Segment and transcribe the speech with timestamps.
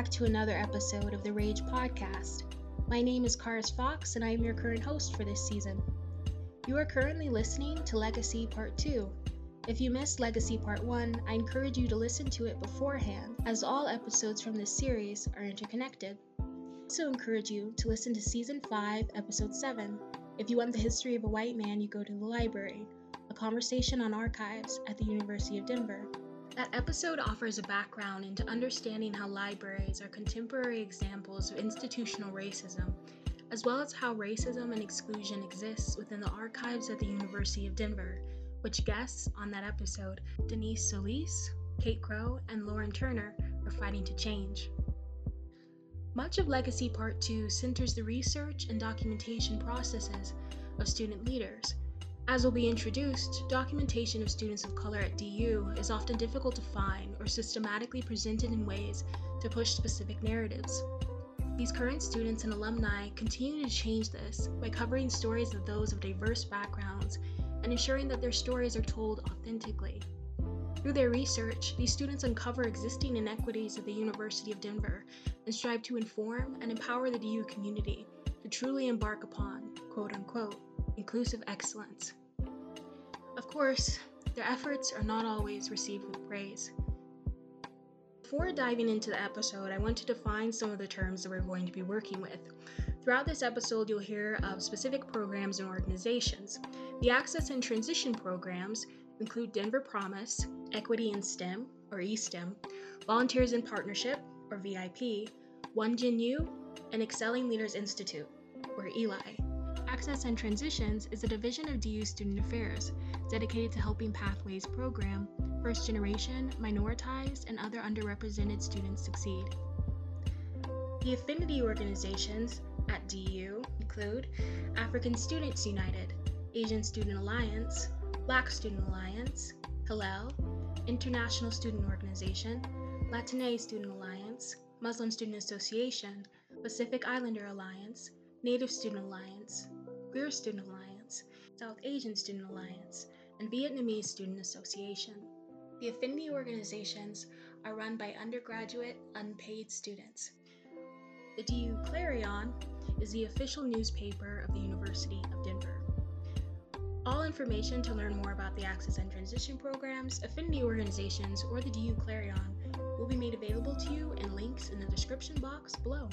[0.00, 2.44] Back to another episode of the Rage Podcast.
[2.88, 5.82] My name is Karis Fox, and I am your current host for this season.
[6.66, 9.06] You are currently listening to Legacy Part 2.
[9.68, 13.62] If you missed Legacy Part 1, I encourage you to listen to it beforehand, as
[13.62, 16.16] all episodes from this series are interconnected.
[16.40, 16.44] I
[16.84, 19.98] also encourage you to listen to Season 5, Episode 7.
[20.38, 22.86] If you want the history of a white man, you go to the library,
[23.28, 26.06] a conversation on archives at the University of Denver.
[26.60, 32.92] That episode offers a background into understanding how libraries are contemporary examples of institutional racism,
[33.50, 37.74] as well as how racism and exclusion exists within the archives at the University of
[37.74, 38.20] Denver,
[38.60, 44.14] which guests on that episode, Denise Solis, Kate Crow, and Lauren Turner, are fighting to
[44.16, 44.70] change.
[46.12, 50.34] Much of Legacy Part 2 centers the research and documentation processes
[50.78, 51.74] of student leaders
[52.28, 56.60] as will be introduced, documentation of students of color at DU is often difficult to
[56.60, 59.04] find or systematically presented in ways
[59.40, 60.82] to push specific narratives.
[61.56, 66.00] These current students and alumni continue to change this by covering stories of those of
[66.00, 67.18] diverse backgrounds
[67.62, 70.00] and ensuring that their stories are told authentically.
[70.80, 75.04] Through their research, these students uncover existing inequities at the University of Denver
[75.44, 78.06] and strive to inform and empower the DU community
[78.42, 80.56] to truly embark upon, quote unquote,
[81.00, 82.12] inclusive excellence.
[83.38, 83.98] Of course,
[84.34, 86.72] their efforts are not always received with praise.
[88.22, 91.40] Before diving into the episode, I want to define some of the terms that we're
[91.40, 92.38] going to be working with.
[93.02, 96.60] Throughout this episode, you'll hear of specific programs and organizations.
[97.00, 98.86] The Access and Transition programs
[99.20, 102.54] include Denver Promise, Equity in STEM, or eSTEM,
[103.06, 105.30] Volunteers in Partnership, or VIP,
[105.72, 106.46] One Gen U,
[106.92, 108.28] and Excelling Leaders Institute,
[108.76, 109.49] or ELI.
[110.00, 112.92] Access and Transitions is a division of DU Student Affairs
[113.28, 115.28] dedicated to helping Pathways program
[115.62, 119.44] first generation, minoritized, and other underrepresented students succeed.
[121.02, 124.28] The affinity organizations at DU include
[124.78, 126.14] African Students United,
[126.54, 127.88] Asian Student Alliance,
[128.24, 129.52] Black Student Alliance,
[129.86, 130.32] Hillel,
[130.86, 132.62] International Student Organization,
[133.12, 136.24] Latine Student Alliance, Muslim Student Association,
[136.62, 138.12] Pacific Islander Alliance,
[138.42, 139.68] Native Student Alliance,
[140.10, 141.22] Queer Student Alliance,
[141.56, 143.06] South Asian Student Alliance,
[143.38, 145.14] and Vietnamese Student Association.
[145.80, 147.26] The affinity organizations
[147.64, 150.32] are run by undergraduate, unpaid students.
[151.36, 152.52] The DU Clarion
[153.00, 155.80] is the official newspaper of the University of Denver.
[157.06, 161.70] All information to learn more about the Access and Transition programs, affinity organizations, or the
[161.70, 162.56] DU Clarion
[162.98, 166.08] will be made available to you in links in the description box below.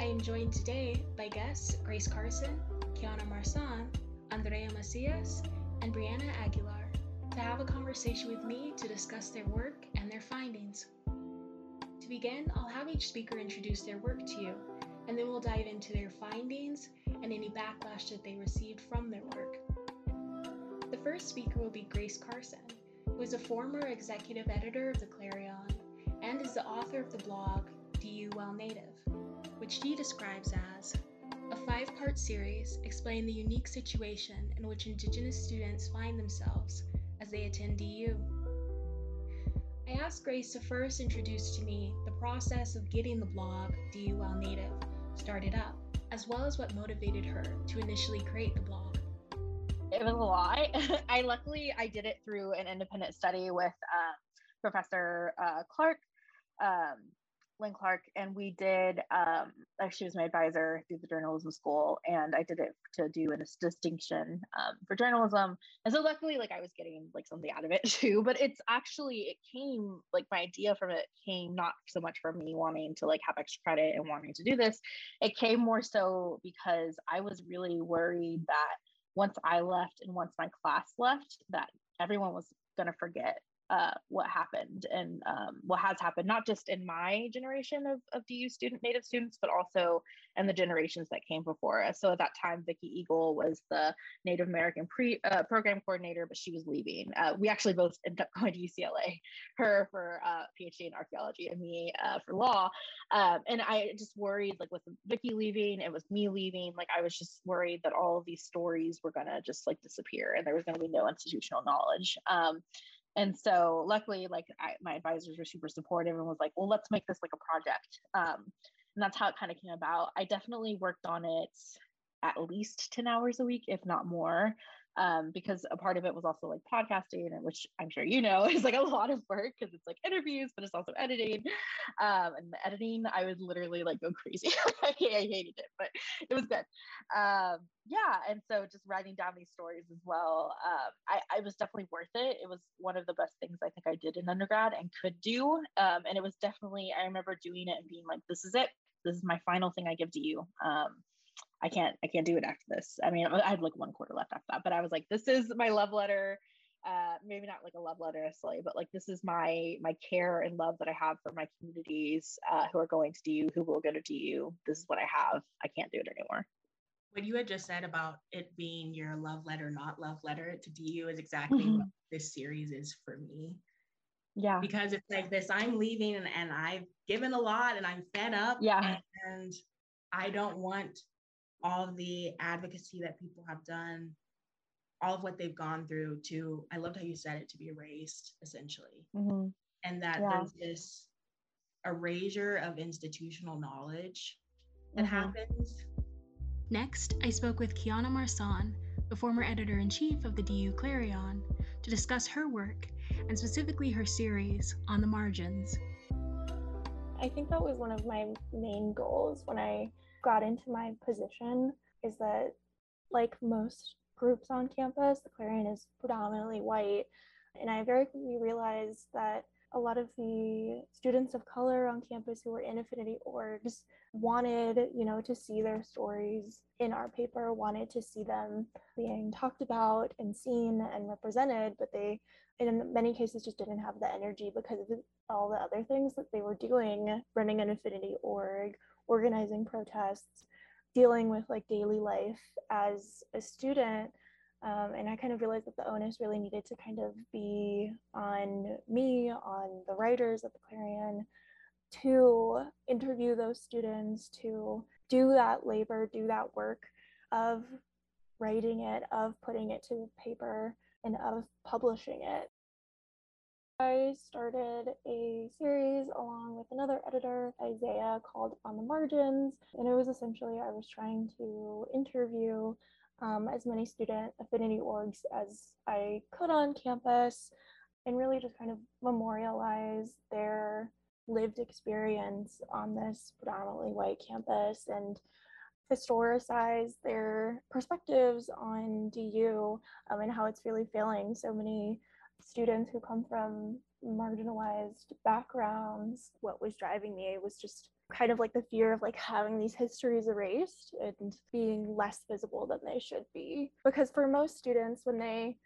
[0.00, 2.60] I am joined today by guests Grace Carson,
[2.94, 3.88] Kiana Marsan,
[4.30, 5.42] Andrea Macias,
[5.82, 6.86] and Brianna Aguilar
[7.32, 10.86] to have a conversation with me to discuss their work and their findings.
[12.00, 14.54] To begin, I'll have each speaker introduce their work to you,
[15.08, 19.24] and then we'll dive into their findings and any backlash that they received from their
[19.34, 19.58] work.
[20.92, 22.60] The first speaker will be Grace Carson,
[23.16, 25.56] who is a former executive editor of the Clarion
[26.22, 27.66] and is the author of the blog
[28.00, 28.94] DU Well Native
[29.58, 30.94] which she describes as
[31.50, 36.84] a five part series explaining the unique situation in which Indigenous students find themselves
[37.20, 38.16] as they attend DU.
[39.88, 44.16] I asked Grace to first introduce to me the process of getting the blog DU
[44.16, 44.70] Well Native
[45.16, 45.74] started up,
[46.12, 48.98] as well as what motivated her to initially create the blog.
[49.90, 50.68] It was a lot.
[51.08, 54.12] I luckily I did it through an independent study with uh,
[54.60, 55.98] Professor uh, Clark.
[56.62, 56.96] Um,
[57.60, 59.00] Lynn Clark, and we did.
[59.10, 59.52] Um,
[59.90, 63.36] she was my advisor through the journalism school, and I did it to do a
[63.60, 65.56] distinction um, for journalism.
[65.84, 68.22] And so, luckily, like I was getting like something out of it too.
[68.24, 72.38] But it's actually it came like my idea from it came not so much from
[72.38, 74.78] me wanting to like have extra credit and wanting to do this.
[75.20, 78.74] It came more so because I was really worried that
[79.14, 81.68] once I left and once my class left, that
[82.00, 82.46] everyone was
[82.76, 83.38] going to forget
[83.70, 88.26] uh, what happened and um, what has happened, not just in my generation of, of
[88.26, 90.02] DU student native students, but also
[90.38, 92.00] in the generations that came before us.
[92.00, 93.94] So at that time, Vicki Eagle was the
[94.24, 97.10] Native American pre uh, program coordinator, but she was leaving.
[97.16, 99.20] Uh, we actually both ended up going to UCLA,
[99.56, 102.70] her for uh, PhD in archaeology and me uh, for law.
[103.10, 106.72] Um, and I just worried, like with Vicki leaving, it was me leaving.
[106.76, 110.34] Like I was just worried that all of these stories were gonna just like disappear,
[110.36, 112.16] and there was gonna be no institutional knowledge.
[112.30, 112.62] Um,
[113.18, 116.90] and so luckily like I, my advisors were super supportive and was like well let's
[116.90, 118.00] make this like a project.
[118.14, 118.50] Um,
[118.96, 120.08] and that's how it kind of came about.
[120.16, 121.50] I definitely worked on it
[122.24, 124.54] at least 10 hours a week if not more
[124.96, 128.22] um, because a part of it was also like podcasting, and which I'm sure you
[128.22, 131.42] know is like a lot of work because it's like interviews, but it's also editing.
[132.00, 134.50] Um, and the editing, I would literally like go crazy.
[134.82, 135.88] I, hated it, but
[136.28, 136.64] it was good.
[137.16, 141.54] Um, yeah, and so just writing down these stories as well, um, I, I was
[141.54, 142.36] definitely worth it.
[142.42, 145.20] It was one of the best things I think I did in undergrad and could
[145.20, 145.44] do.
[145.76, 148.68] Um, and it was definitely I remember doing it and being like, "This is it.
[149.04, 150.96] This is my final thing I give to you." Um,
[151.62, 152.98] I can't I can't do it after this.
[153.02, 155.28] I mean, I had like one quarter left after that, but I was like, this
[155.28, 156.38] is my love letter.
[156.86, 160.40] Uh, maybe not like a love letter necessarily, but like this is my my care
[160.40, 163.64] and love that I have for my communities uh, who are going to DU, who
[163.64, 164.54] will go to DU.
[164.66, 165.42] This is what I have.
[165.64, 166.46] I can't do it anymore.
[167.12, 170.70] What you had just said about it being your love letter, not love letter to
[170.70, 171.78] DU, is exactly mm-hmm.
[171.78, 173.56] what this series is for me.
[174.36, 174.60] Yeah.
[174.60, 178.34] Because it's like this I'm leaving and, and I've given a lot and I'm fed
[178.34, 178.58] up.
[178.60, 178.98] Yeah.
[179.26, 179.52] And
[180.12, 181.00] I don't want
[181.62, 184.10] all of the advocacy that people have done,
[185.00, 187.68] all of what they've gone through to, I loved how you said it, to be
[187.68, 189.06] erased essentially.
[189.14, 189.48] Mm-hmm.
[189.84, 190.30] And that yeah.
[190.32, 191.06] there's this
[191.84, 194.38] erasure of institutional knowledge
[194.94, 195.14] that mm-hmm.
[195.14, 195.74] happens.
[196.70, 198.72] Next, I spoke with Kiana Marsan,
[199.08, 201.42] the former editor in chief of the DU Clarion,
[201.82, 202.88] to discuss her work
[203.28, 205.78] and specifically her series on the margins.
[207.20, 209.90] I think that was one of my main goals when I
[210.28, 211.72] got into my position
[212.04, 212.52] is that,
[213.10, 217.04] like most groups on campus, the Clarion is predominantly white.
[217.58, 222.42] And I very quickly realized that a lot of the students of color on campus
[222.44, 227.54] who were in affinity orgs wanted, you know, to see their stories in our paper,
[227.54, 228.66] wanted to see them
[228.96, 232.20] being talked about and seen and represented, but they
[232.60, 234.98] in many cases just didn't have the energy because of
[235.30, 238.74] all the other things that they were doing, running an affinity org
[239.08, 240.46] organizing protests,
[240.94, 242.40] dealing with like daily life
[242.70, 244.10] as a student.
[244.62, 247.92] Um, and I kind of realized that the onus really needed to kind of be
[248.14, 251.26] on me, on the writers at the Clarion,
[252.02, 256.82] to interview those students, to do that labor, do that work
[257.32, 257.64] of
[258.38, 260.74] writing it, of putting it to paper,
[261.04, 262.50] and of publishing it.
[263.80, 269.54] I started a series along with another editor, Isaiah, called On the Margins.
[269.74, 272.74] And it was essentially I was trying to interview
[273.22, 277.52] um, as many student affinity orgs as I could on campus
[278.04, 280.90] and really just kind of memorialize their
[281.28, 285.20] lived experience on this predominantly white campus and
[285.92, 292.00] historicize their perspectives on DU um, and how it's really failing so many
[292.40, 298.52] students who come from marginalized backgrounds what was driving me was just kind of like
[298.52, 303.24] the fear of like having these histories erased and being less visible than they should
[303.34, 303.70] be.
[303.84, 305.56] Because for most students when they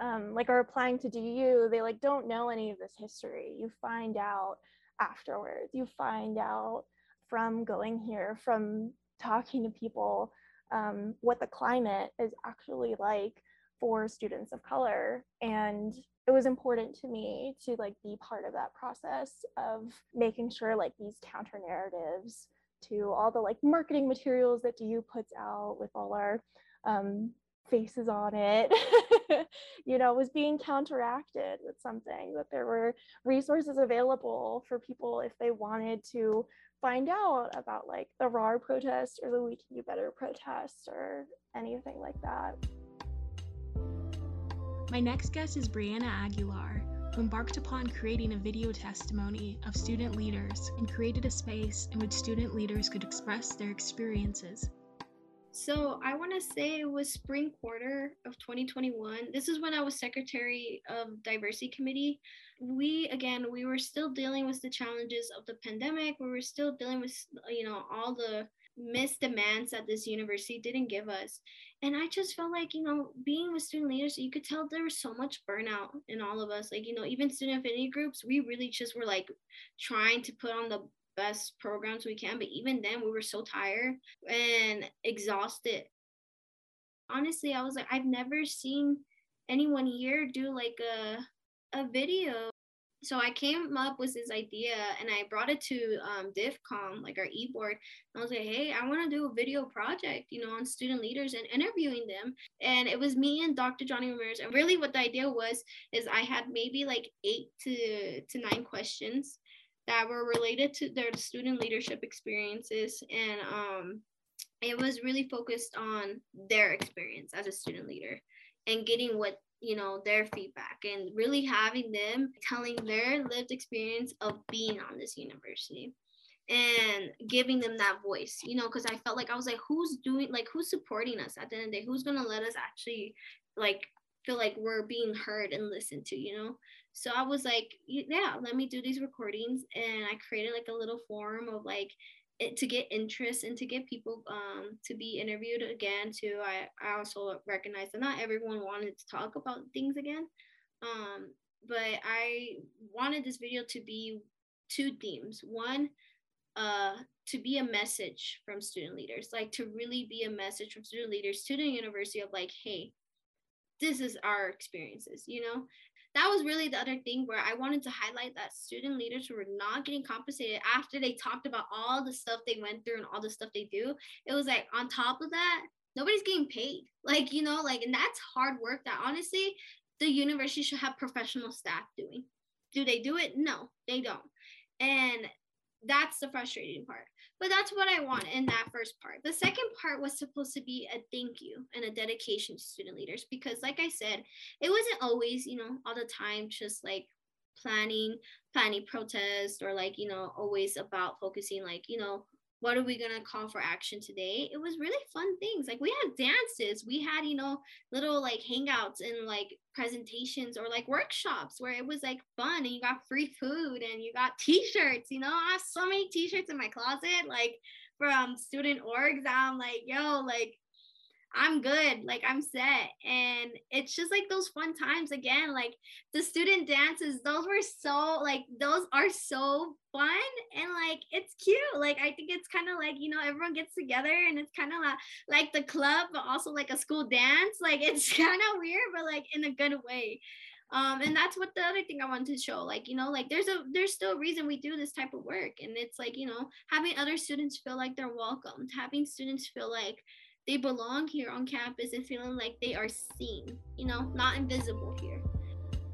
[0.00, 3.52] um, like are applying to du they like don't know any of this history.
[3.58, 4.56] You find out
[5.00, 5.70] afterwards.
[5.74, 6.84] You find out
[7.28, 10.32] from going here from talking to people
[10.72, 13.42] um, what the climate is actually like
[13.78, 15.24] for students of color.
[15.42, 15.94] And
[16.30, 20.76] it was important to me to like be part of that process of making sure
[20.76, 22.46] like these counter narratives
[22.88, 26.40] to all the like marketing materials that DU puts out with all our
[26.84, 27.32] um,
[27.68, 28.72] faces on it,
[29.84, 32.94] you know, was being counteracted with something that there were
[33.24, 36.46] resources available for people if they wanted to
[36.80, 41.24] find out about like the RAR protest or the We Can Do Better protest or
[41.56, 42.54] anything like that.
[44.90, 46.82] My next guest is Brianna Aguilar,
[47.14, 52.00] who embarked upon creating a video testimony of student leaders and created a space in
[52.00, 54.68] which student leaders could express their experiences.
[55.52, 59.28] So, I want to say it was spring quarter of 2021.
[59.32, 62.18] This is when I was secretary of diversity committee.
[62.60, 66.16] We again, we were still dealing with the challenges of the pandemic.
[66.18, 67.14] We were still dealing with
[67.48, 68.48] you know all the
[68.82, 71.40] missed demands that this university didn't give us.
[71.82, 74.84] And I just felt like, you know, being with student leaders, you could tell there
[74.84, 76.70] was so much burnout in all of us.
[76.70, 79.28] Like, you know, even student affinity groups, we really just were like
[79.78, 80.82] trying to put on the
[81.16, 82.38] best programs we can.
[82.38, 83.94] But even then, we were so tired
[84.28, 85.84] and exhausted.
[87.10, 88.98] Honestly, I was like, I've never seen
[89.48, 92.49] anyone here do like a, a video
[93.02, 97.18] so I came up with this idea and I brought it to um, DivCom, like
[97.18, 97.76] our e-board.
[98.14, 101.00] I was like, hey, I want to do a video project, you know, on student
[101.00, 102.34] leaders and interviewing them.
[102.60, 103.86] And it was me and Dr.
[103.86, 104.40] Johnny Ramirez.
[104.40, 108.64] And really what the idea was is I had maybe like eight to, to nine
[108.64, 109.38] questions
[109.86, 113.02] that were related to their student leadership experiences.
[113.10, 114.00] And um,
[114.60, 118.20] it was really focused on their experience as a student leader
[118.70, 124.14] and getting what you know their feedback and really having them telling their lived experience
[124.20, 125.92] of being on this university
[126.48, 129.98] and giving them that voice you know because i felt like i was like who's
[130.02, 131.84] doing like who's supporting us at the end of the day?
[131.86, 133.14] Who's gonna let us actually
[133.56, 133.82] like
[134.24, 136.56] feel like we're being heard and listened to you know?
[136.92, 139.62] So i was like yeah let me do these recordings.
[139.74, 141.90] And i created like a little forum of like
[142.56, 146.98] to get interest and to get people um, to be interviewed again too I, I
[146.98, 150.26] also recognize that not everyone wanted to talk about things again.
[150.82, 151.32] Um,
[151.68, 152.56] but i
[152.94, 154.20] wanted this video to be
[154.70, 155.42] two themes.
[155.44, 155.90] One
[156.56, 156.94] uh,
[157.26, 161.10] to be a message from student leaders like to really be a message from student
[161.10, 162.92] leaders to the university of like hey
[163.80, 165.62] this is our experiences you know
[166.14, 169.36] that was really the other thing where I wanted to highlight that student leaders who
[169.36, 173.06] were not getting compensated after they talked about all the stuff they went through and
[173.12, 173.94] all the stuff they do.
[174.26, 175.62] It was like on top of that,
[175.96, 176.84] nobody's getting paid.
[177.02, 179.54] Like, you know, like, and that's hard work that honestly
[180.00, 182.24] the university should have professional staff doing.
[182.74, 183.38] Do they do it?
[183.38, 184.20] No, they don't.
[184.80, 185.26] And
[185.86, 187.06] that's the frustrating part.
[187.40, 189.20] But that's what I want in that first part.
[189.24, 192.96] The second part was supposed to be a thank you and a dedication to student
[192.96, 194.22] leaders because, like I said,
[194.60, 197.06] it wasn't always, you know, all the time just like
[197.60, 198.16] planning,
[198.52, 202.26] planning protest or like, you know, always about focusing like, you know,
[202.60, 204.48] what are we going to call for action today?
[204.52, 205.66] It was really fun things.
[205.66, 206.84] Like we had dances.
[206.86, 207.60] We had you know
[207.92, 212.68] little like hangouts and like presentations or like workshops where it was like fun and
[212.68, 215.32] you got free food and you got t-shirts you know?
[215.32, 217.54] I have so many t-shirts in my closet like
[217.98, 219.22] from student orgs.
[219.26, 220.54] I'm like yo like
[221.34, 222.04] I'm good.
[222.04, 222.90] Like I'm set.
[223.04, 225.54] And it's just like those fun times again.
[225.54, 225.74] Like
[226.12, 230.08] the student dances, those were so like those are so fun
[230.56, 231.58] and like it's cute.
[231.76, 234.72] Like I think it's kind of like, you know, everyone gets together and it's kind
[234.72, 237.58] of like like the club, but also like a school dance.
[237.60, 240.20] Like it's kind of weird, but like in a good way.
[240.72, 242.62] Um, and that's what the other thing I wanted to show.
[242.64, 245.24] Like, you know, like there's a there's still a reason we do this type of
[245.24, 245.52] work.
[245.60, 249.70] And it's like, you know, having other students feel like they're welcomed, having students feel
[249.70, 250.02] like
[250.50, 254.96] they belong here on campus and feeling like they are seen, you know, not invisible
[255.00, 255.22] here.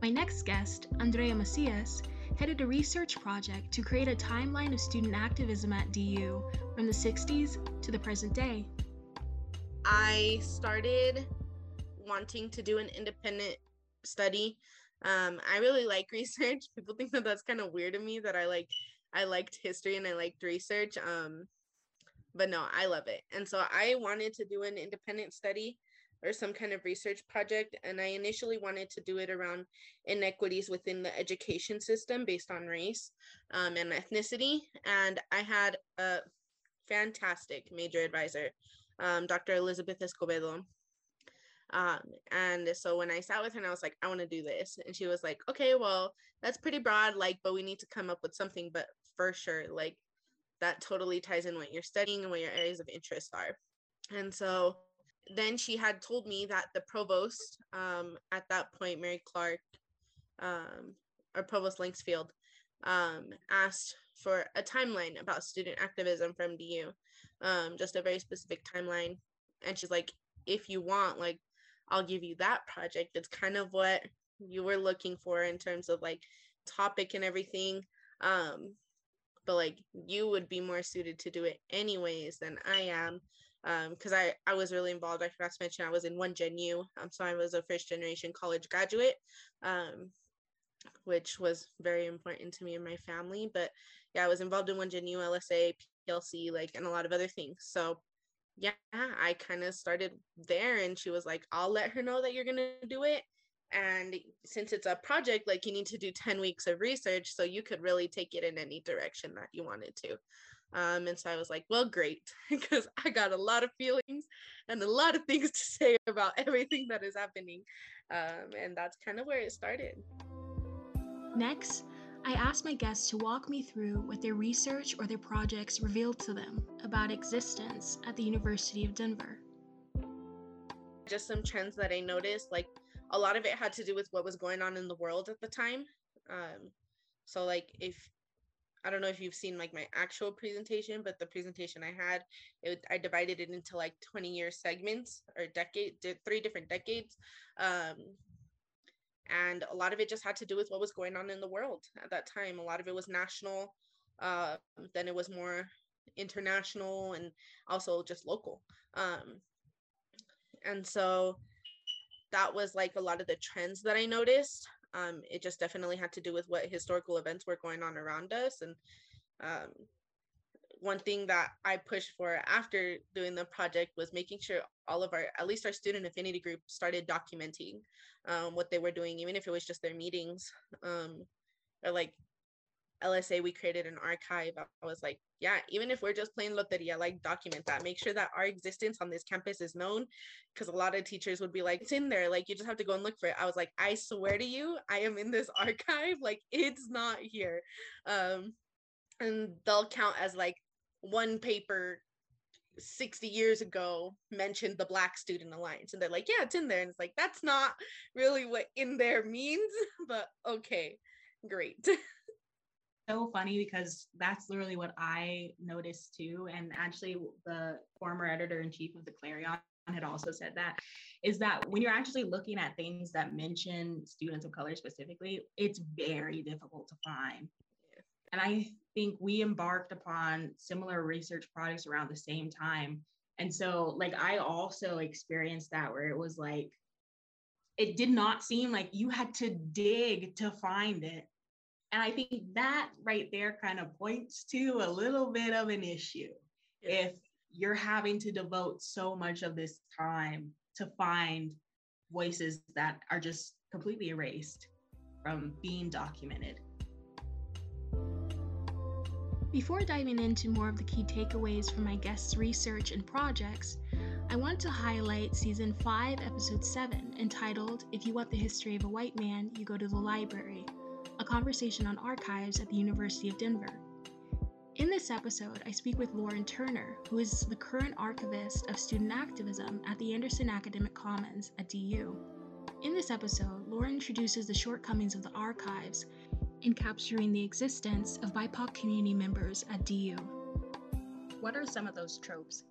[0.00, 2.00] My next guest, Andrea Macias,
[2.38, 6.42] headed a research project to create a timeline of student activism at DU
[6.74, 8.64] from the 60s to the present day.
[9.84, 11.26] I started
[12.08, 13.58] wanting to do an independent
[14.04, 14.56] study.
[15.04, 16.68] Um, I really like research.
[16.74, 18.70] People think that that's kind of weird to me that I like
[19.12, 20.96] I liked history and I liked research.
[20.96, 21.46] Um,
[22.36, 23.22] but no, I love it.
[23.34, 25.78] And so I wanted to do an independent study
[26.24, 27.76] or some kind of research project.
[27.84, 29.66] And I initially wanted to do it around
[30.04, 33.10] inequities within the education system based on race
[33.52, 34.60] um, and ethnicity.
[34.84, 36.18] And I had a
[36.88, 38.50] fantastic major advisor,
[38.98, 39.54] um, Dr.
[39.54, 40.62] Elizabeth Escobedo.
[41.72, 41.98] Um,
[42.30, 44.42] and so when I sat with her and I was like, I want to do
[44.42, 44.78] this.
[44.86, 48.08] And she was like, okay, well, that's pretty broad, like, but we need to come
[48.08, 49.96] up with something, but for sure, like,
[50.60, 53.56] that totally ties in what you're studying and what your areas of interest are.
[54.16, 54.76] And so
[55.34, 59.60] then she had told me that the provost um, at that point, Mary Clark,
[60.38, 60.94] um,
[61.36, 62.28] or Provost Lanksfield,
[62.84, 66.90] um, asked for a timeline about student activism from DU,
[67.42, 69.16] um, just a very specific timeline.
[69.66, 70.12] And she's like,
[70.46, 71.38] if you want, like,
[71.88, 73.10] I'll give you that project.
[73.14, 74.02] It's kind of what
[74.38, 76.20] you were looking for in terms of like
[76.66, 77.84] topic and everything.
[78.20, 78.72] Um,
[79.46, 83.20] but like you would be more suited to do it anyways than I am.
[83.64, 85.24] Um, because I, I was really involved.
[85.24, 86.84] I forgot to mention I was in one Gen U.
[87.00, 89.16] Um, so I was a first generation college graduate,
[89.62, 90.12] um,
[91.04, 93.50] which was very important to me and my family.
[93.52, 93.70] But
[94.14, 95.74] yeah, I was involved in one Gen U, LSA,
[96.06, 97.58] PLC, like, and a lot of other things.
[97.60, 98.00] So
[98.56, 102.34] yeah, I kind of started there, and she was like, "I'll let her know that
[102.34, 103.22] you're gonna do it."
[103.72, 107.42] And since it's a project like you need to do 10 weeks of research so
[107.42, 110.12] you could really take it in any direction that you wanted to.
[110.72, 114.26] Um, and so i was like well great because i got a lot of feelings
[114.68, 117.62] and a lot of things to say about everything that is happening.
[118.10, 119.96] Um, and that's kind of where it started.
[121.36, 121.84] Next
[122.28, 126.18] I asked my guests to walk me through what their research or their projects revealed
[126.20, 129.38] to them about existence at the University of Denver.
[131.06, 132.66] Just some trends that I noticed, like
[133.10, 135.28] a lot of it had to do with what was going on in the world
[135.28, 135.84] at the time.
[136.30, 136.70] Um,
[137.24, 137.96] so like if
[138.84, 142.22] I don't know if you've seen like my actual presentation, but the presentation I had,
[142.62, 145.94] it, I divided it into like 20 year segments or decade,
[146.24, 147.16] three different decades.
[147.58, 147.96] Um,
[149.28, 151.40] and a lot of it just had to do with what was going on in
[151.40, 152.60] the world at that time.
[152.60, 153.74] A lot of it was national.
[154.20, 154.56] Uh,
[154.94, 155.66] then it was more
[156.16, 157.32] international and
[157.66, 158.62] also just local.
[158.94, 159.40] Um,
[160.64, 161.38] and so
[162.32, 164.68] that was like a lot of the trends that I noticed.
[164.94, 168.32] Um, it just definitely had to do with what historical events were going on around
[168.32, 168.62] us.
[168.62, 168.74] And
[169.42, 169.70] um,
[170.80, 175.12] one thing that I pushed for after doing the project was making sure all of
[175.12, 177.80] our, at least our student affinity group, started documenting
[178.26, 180.50] um, what they were doing, even if it was just their meetings.
[180.82, 181.24] Um,
[181.84, 182.12] or like
[183.04, 184.52] LSA, we created an archive.
[184.56, 187.84] I was like, yeah, even if we're just playing Loteria, like document that.
[187.84, 190.06] Make sure that our existence on this campus is known.
[190.54, 192.30] Because a lot of teachers would be like, it's in there.
[192.30, 193.36] Like, you just have to go and look for it.
[193.38, 196.16] I was like, I swear to you, I am in this archive.
[196.20, 197.60] Like, it's not here.
[198.06, 198.54] Um,
[199.20, 200.56] and they'll count as like
[201.00, 202.00] one paper
[202.78, 205.92] 60 years ago mentioned the Black Student Alliance.
[205.92, 206.80] And they're like, yeah, it's in there.
[206.80, 207.72] And it's like, that's not
[208.14, 209.72] really what in there means,
[210.08, 210.98] but okay,
[211.48, 211.86] great.
[213.08, 216.48] so funny because that's literally what I noticed too.
[216.52, 220.78] And actually, the former editor in chief of the Clarion had also said that
[221.22, 225.80] is that when you're actually looking at things that mention students of color specifically, it's
[225.96, 227.48] very difficult to find.
[228.32, 233.02] And I think we embarked upon similar research projects around the same time.
[233.38, 236.72] And so, like, I also experienced that where it was like,
[237.76, 241.28] it did not seem like you had to dig to find it.
[241.96, 245.82] And I think that right there kind of points to a little bit of an
[245.82, 246.28] issue.
[246.82, 247.12] If
[247.50, 251.52] you're having to devote so much of this time to find
[252.12, 254.68] voices that are just completely erased
[255.22, 256.56] from being documented.
[259.50, 263.78] Before diving into more of the key takeaways from my guests' research and projects,
[264.28, 268.84] I want to highlight Season 5, Episode 7, entitled If You Want the History of
[268.84, 270.66] a White Man, You Go to the Library,
[271.18, 273.72] a conversation on archives at the University of Denver.
[274.76, 279.10] In this episode, I speak with Lauren Turner, who is the current archivist of student
[279.10, 282.14] activism at the Anderson Academic Commons at DU.
[282.82, 286.04] In this episode, Lauren introduces the shortcomings of the archives
[286.60, 290.16] in capturing the existence of BIPOC community members at DU.
[291.40, 292.64] What are some of those tropes?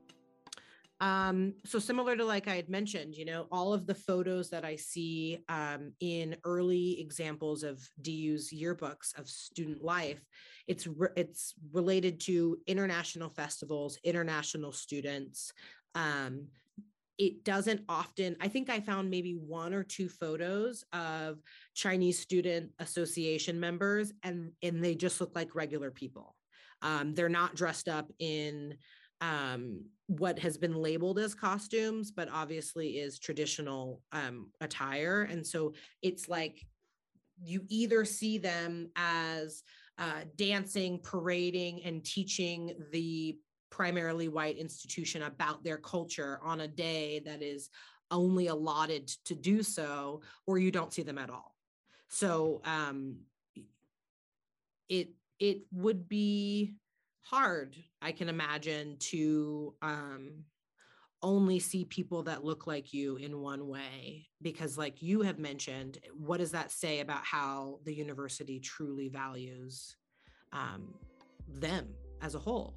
[1.01, 4.63] Um, so similar to like I had mentioned, you know, all of the photos that
[4.63, 10.23] I see um, in early examples of DU's yearbooks of student life,
[10.67, 15.51] it's re- it's related to international festivals, international students,
[15.95, 16.47] um,
[17.17, 21.37] it doesn't often i think i found maybe one or two photos of
[21.73, 26.35] chinese student association members and and they just look like regular people.
[26.81, 28.75] Um, they're not dressed up in
[29.25, 35.73] um, what has been labeled as costumes but obviously is traditional um, attire and so
[36.01, 36.61] it's like
[37.43, 39.63] you either see them as
[39.97, 43.37] uh, dancing parading and teaching the
[43.69, 47.69] primarily white institution about their culture on a day that is
[48.11, 51.55] only allotted to do so, or you don't see them at all.
[52.07, 53.17] So um,
[54.87, 55.09] it
[55.39, 56.75] it would be
[57.25, 60.45] hard, I can imagine, to um,
[61.21, 65.97] only see people that look like you in one way because like you have mentioned
[66.15, 69.95] what does that say about how the university truly values
[70.53, 70.93] um,
[71.47, 71.87] them
[72.21, 72.75] as a whole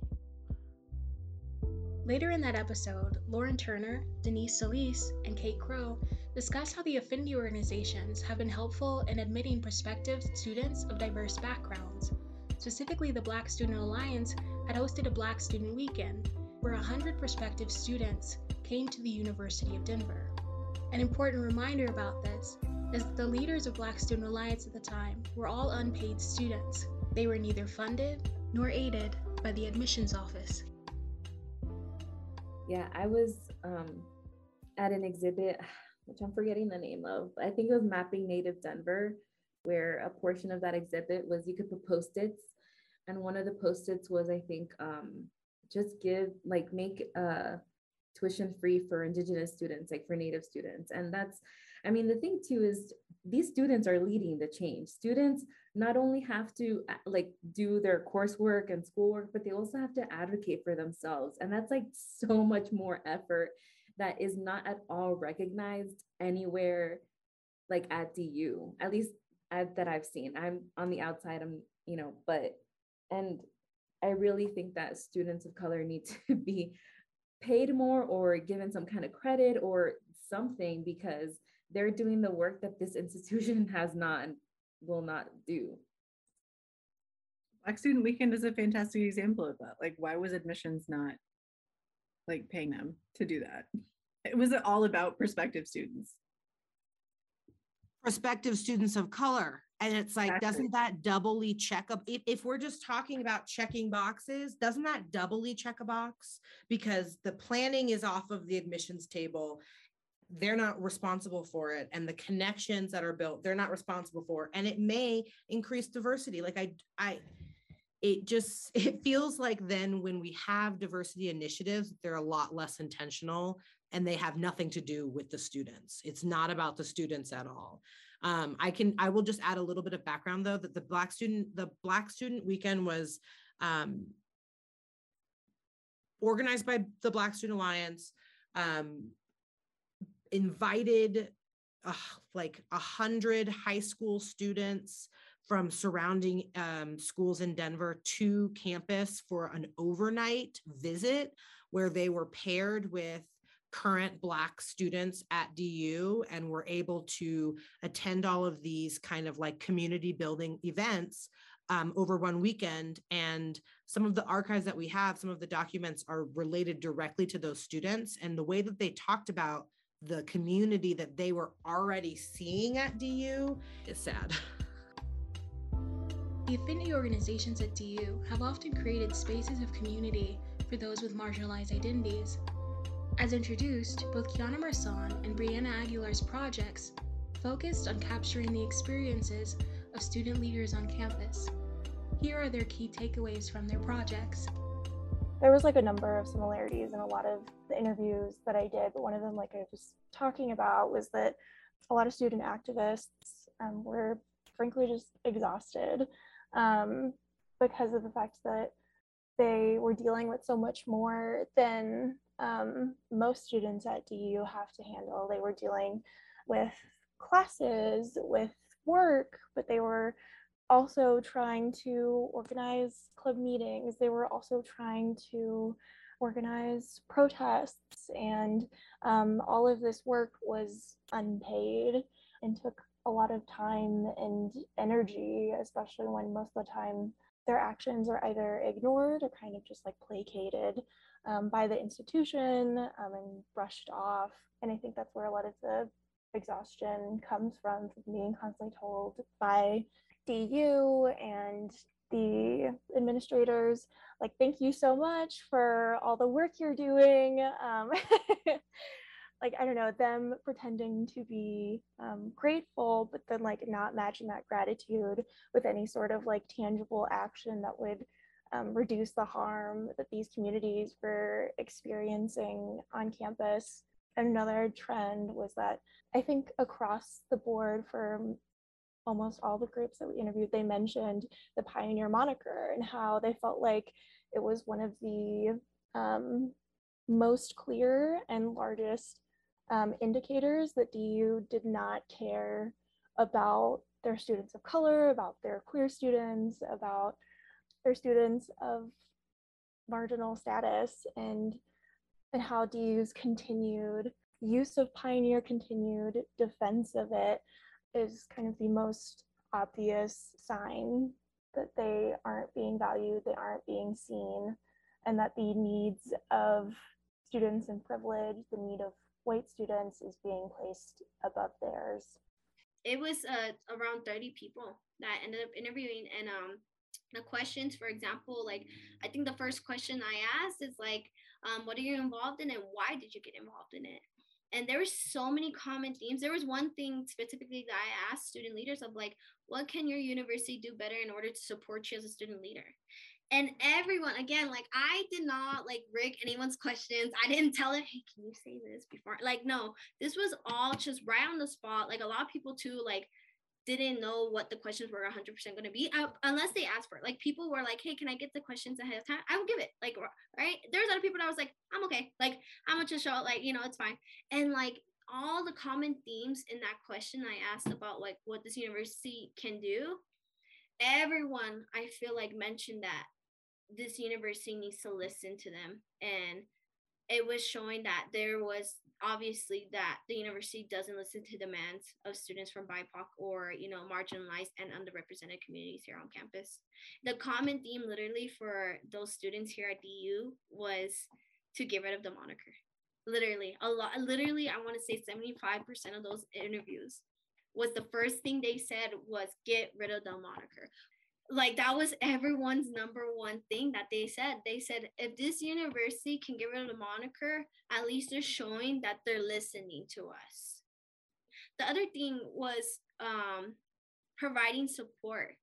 [2.07, 5.99] Later in that episode, Lauren Turner, Denise Solis, and Kate Crow
[6.35, 12.13] discuss how the affinity organizations have been helpful in admitting prospective students of diverse backgrounds.
[12.59, 14.35] Specifically, the Black Student Alliance
[14.67, 16.29] had hosted a Black Student Weekend
[16.61, 20.29] where 100 prospective students came to the University of Denver.
[20.93, 22.59] An important reminder about this
[22.93, 26.85] is that the leaders of Black Student Alliance at the time were all unpaid students.
[27.13, 30.65] They were neither funded nor aided by the admissions office.
[32.69, 34.03] Yeah, I was um,
[34.79, 35.61] at an exhibit,
[36.07, 37.31] which I'm forgetting the name of.
[37.41, 39.15] I think it was Mapping Native Denver,
[39.69, 42.41] where a portion of that exhibit was you could put post-its.
[43.07, 45.27] And one of the post-its was, I think, um,
[45.71, 47.57] just give, like, make uh,
[48.19, 50.91] tuition free for Indigenous students, like for Native students.
[50.91, 51.43] And that's,
[51.85, 52.95] I mean, the thing too is
[53.27, 54.89] these students are leading the change.
[54.89, 59.77] Students not only have to uh, like do their coursework and schoolwork, but they also
[59.77, 61.37] have to advocate for themselves.
[61.43, 63.51] And that's like so much more effort
[63.99, 67.01] that is not at all recognized anywhere
[67.71, 69.11] like at DU, at least
[69.51, 70.35] at, that I've seen.
[70.37, 72.57] I'm on the outside, I'm, you know, but,
[73.11, 73.41] and
[74.03, 76.75] I really think that students of color need to be
[77.41, 79.93] paid more or given some kind of credit or
[80.29, 81.39] something because
[81.71, 84.37] they're doing the work that this institution has not and
[84.81, 85.77] will not do.
[87.65, 89.75] Black Student Weekend is a fantastic example of that.
[89.81, 91.15] Like, why was admissions not
[92.27, 93.65] like paying them to do that?
[94.25, 96.15] It was all about prospective students.
[98.09, 99.61] Prospective students of color.
[99.81, 100.49] And it's like, exactly.
[100.49, 102.03] doesn't that doubly check up?
[102.07, 106.41] If, if we're just talking about checking boxes, doesn't that doubly check a box?
[106.71, 109.61] Because the planning is off of the admissions table.
[110.41, 111.91] They're not responsible for it.
[111.93, 114.49] And the connections that are built, they're not responsible for.
[114.55, 116.41] And it may increase diversity.
[116.41, 117.19] Like I, I,
[118.03, 122.81] it just it feels like then when we have diversity initiatives they're a lot less
[122.81, 123.61] intentional
[123.93, 126.03] and they have nothing to do with the students.
[126.05, 127.83] It's not about the students at all.
[128.21, 130.81] Um, i can i will just add a little bit of background though that the
[130.81, 133.21] black student the black student weekend was
[133.61, 134.09] um,
[136.21, 138.13] organized by the black student alliance
[138.57, 139.11] um,
[140.33, 141.29] invited
[141.85, 141.93] uh,
[142.35, 145.09] like a hundred high school students
[145.49, 151.33] from surrounding um, schools in Denver to campus for an overnight visit
[151.71, 153.23] where they were paired with
[153.71, 159.39] current Black students at DU and were able to attend all of these kind of
[159.39, 161.29] like community building events
[161.71, 163.01] um, over one weekend.
[163.11, 167.27] And some of the archives that we have, some of the documents are related directly
[167.27, 168.17] to those students.
[168.23, 169.67] And the way that they talked about
[170.01, 174.33] the community that they were already seeing at DU is sad.
[176.49, 180.39] The affinity organizations at DU have often created spaces of community
[180.71, 182.39] for those with marginalized identities.
[183.19, 186.93] As introduced, both Kiana Marsan and Brianna Aguilar's projects
[187.43, 189.57] focused on capturing the experiences
[189.95, 191.51] of student leaders on campus.
[192.23, 194.47] Here are their key takeaways from their projects.
[195.43, 198.69] There was like a number of similarities in a lot of the interviews that I
[198.69, 201.35] did, but one of them, like I was talking about, was that
[201.91, 204.17] a lot of student activists um, were
[204.57, 206.09] frankly just exhausted
[206.55, 207.13] um,
[207.61, 208.73] because of the fact that
[209.39, 214.83] they were dealing with so much more than um, most students at DU have to
[214.83, 215.29] handle.
[215.29, 216.03] They were dealing
[216.47, 216.73] with
[217.19, 218.51] classes, with
[218.85, 220.15] work, but they were
[220.71, 223.97] also trying to organize club meetings.
[223.99, 225.77] They were also trying to
[226.21, 228.67] organize protests, and
[229.03, 232.03] um, all of this work was unpaid
[232.43, 237.13] and took a lot of time and energy, especially when most of the time
[237.47, 240.83] their actions are either ignored or kind of just like placated
[241.27, 244.31] um, by the institution um, and brushed off.
[244.63, 245.89] And I think that's where a lot of the
[246.35, 249.85] exhaustion comes from, from being constantly told by
[250.27, 251.73] DU and
[252.11, 253.87] the administrators
[254.21, 257.91] like thank you so much for all the work you're doing um,
[259.43, 264.27] like I don't know them pretending to be um, grateful, but then like not matching
[264.29, 265.25] that gratitude
[265.55, 268.05] with any sort of like tangible action that would
[268.53, 273.85] um, reduce the harm that these communities were experiencing on campus.
[274.17, 275.81] Another trend was that
[276.15, 278.21] I think across the board for
[279.07, 283.37] almost all the groups that we interviewed, they mentioned the pioneer moniker and how they
[283.41, 283.91] felt like
[284.33, 285.59] it was one of the
[285.95, 286.53] um,
[287.09, 289.21] most clear and largest
[289.71, 292.73] um, indicators that DU did not care
[293.19, 297.17] about their students of color, about their queer students, about
[297.85, 298.91] their students of
[299.89, 301.55] marginal status, and
[302.33, 307.41] and how DU's continued use of Pioneer, continued defense of it,
[307.95, 311.11] is kind of the most obvious sign
[311.55, 314.57] that they aren't being valued, they aren't being seen,
[315.07, 316.75] and that the needs of
[317.29, 318.93] students in privilege, the need of
[319.29, 322.05] white students is being placed above theirs.
[322.85, 326.59] It was uh, around 30 people that ended up interviewing and um
[327.13, 328.67] the questions for example like
[329.05, 331.11] i think the first question i asked is like
[331.45, 334.01] um, what are you involved in and why did you get involved in it?
[334.53, 336.23] And there were so many common themes.
[336.23, 339.99] There was one thing specifically that i asked student leaders of like what can your
[339.99, 342.65] university do better in order to support you as a student leader
[343.31, 347.13] and everyone again like i did not like rig anyone's questions.
[347.25, 349.17] I didn't tell it hey can you say this before?
[349.23, 351.89] Like no this was all just right on the spot.
[351.89, 353.09] Like a lot of people too like
[353.67, 356.97] didn't know what the questions were 100% going to be uh, unless they asked for
[356.97, 357.05] it.
[357.05, 359.19] Like people were like hey can i get the questions ahead of time?
[359.29, 359.97] I will give it like
[360.39, 360.57] right?
[360.73, 362.13] There's other people that was like i'm okay.
[362.19, 363.99] Like i'm gonna just show like you know it's fine.
[364.31, 364.81] And like
[365.13, 369.59] all the common themes in that question i asked about like what this university can
[369.59, 369.97] do
[370.81, 373.07] everyone i feel like mentioned that
[373.77, 376.43] this university needs to listen to them and
[377.09, 382.17] it was showing that there was obviously that the university doesn't listen to demands of
[382.17, 386.59] students from BIPOC or you know marginalized and underrepresented communities here on campus.
[387.05, 390.91] The common theme literally for those students here at DU was
[391.57, 392.53] to get rid of the moniker.
[393.07, 397.01] Literally, a lot literally I want to say 75% of those interviews
[397.55, 400.69] was the first thing they said was get rid of the moniker
[401.31, 404.37] like that was everyone's number one thing that they said.
[404.45, 408.81] They said if this university can get rid of the moniker at least they're showing
[408.83, 410.63] that they're listening to us.
[411.59, 413.55] The other thing was um
[414.17, 415.37] providing support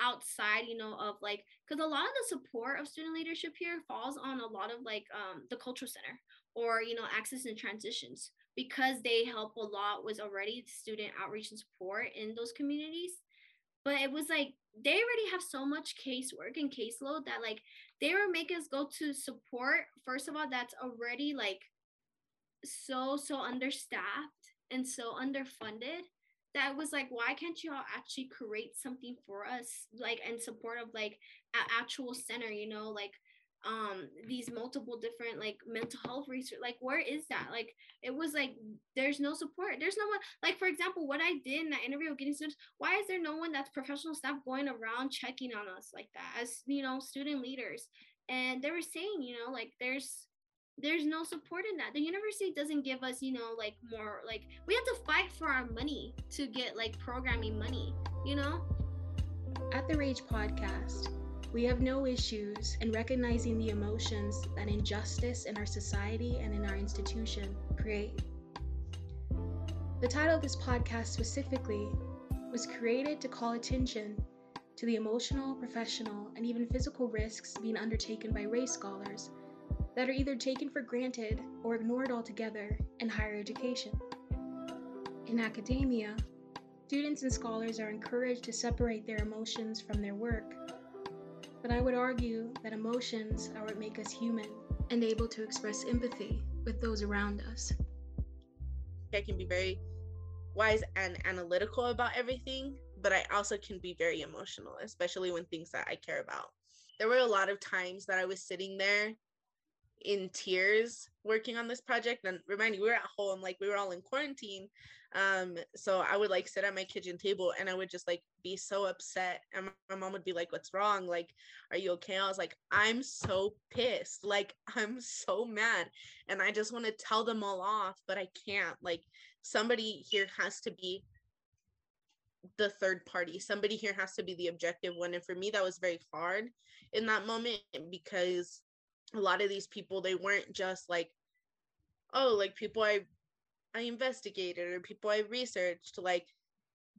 [0.00, 3.78] outside you know of like because a lot of the support of student leadership here
[3.86, 6.18] falls on a lot of like um the cultural center
[6.54, 11.50] or you know access and transitions because they help a lot with already student outreach
[11.50, 13.12] and support in those communities
[13.84, 17.60] but it was like they already have so much casework and caseload that like
[18.00, 21.60] they were making us go to support first of all that's already like
[22.64, 26.02] so so understaffed and so underfunded
[26.54, 30.78] that was like why can't you all actually create something for us like in support
[30.80, 31.18] of like
[31.54, 33.12] an actual center you know like
[33.64, 37.48] um these multiple different like mental health research like where is that?
[37.50, 38.54] Like it was like
[38.96, 39.76] there's no support.
[39.78, 42.56] There's no one like for example what i did in that interview with getting students
[42.78, 46.42] why is there no one that's professional staff going around checking on us like that
[46.42, 47.88] as you know student leaders?
[48.28, 50.26] And they were saying you know like there's
[50.78, 51.92] there's no support in that.
[51.92, 55.48] The university doesn't give us you know like more like we have to fight for
[55.48, 57.94] our money to get like programming money
[58.24, 58.62] you know?
[59.72, 61.08] At the rage podcast
[61.52, 66.64] we have no issues in recognizing the emotions that injustice in our society and in
[66.64, 68.22] our institution create.
[70.00, 71.88] The title of this podcast specifically
[72.50, 74.16] was created to call attention
[74.76, 79.30] to the emotional, professional, and even physical risks being undertaken by race scholars
[79.94, 83.92] that are either taken for granted or ignored altogether in higher education.
[85.26, 86.16] In academia,
[86.86, 90.54] students and scholars are encouraged to separate their emotions from their work
[91.62, 94.48] but I would argue that emotions are what make us human
[94.90, 97.72] and able to express empathy with those around us.
[99.14, 99.78] I can be very
[100.56, 105.70] wise and analytical about everything, but I also can be very emotional, especially when things
[105.70, 106.46] that I care about.
[106.98, 109.12] There were a lot of times that I was sitting there
[110.04, 113.68] in tears working on this project and remind you we were at home like we
[113.68, 114.68] were all in quarantine
[115.14, 118.22] um so i would like sit at my kitchen table and i would just like
[118.42, 121.06] be so upset and my mom would be like what's wrong?
[121.06, 121.30] Like
[121.70, 122.18] are you okay?
[122.18, 124.24] I was like i'm so pissed.
[124.24, 125.88] Like i'm so mad.
[126.28, 128.76] And i just want to tell them all off but i can't.
[128.82, 129.02] Like
[129.42, 131.04] somebody here has to be
[132.58, 133.38] the third party.
[133.38, 135.14] Somebody here has to be the objective one.
[135.14, 136.48] And for me that was very hard
[136.92, 138.62] in that moment because
[139.14, 141.10] a lot of these people they weren't just like
[142.14, 143.00] oh like people i
[143.74, 146.26] i investigated or people i researched like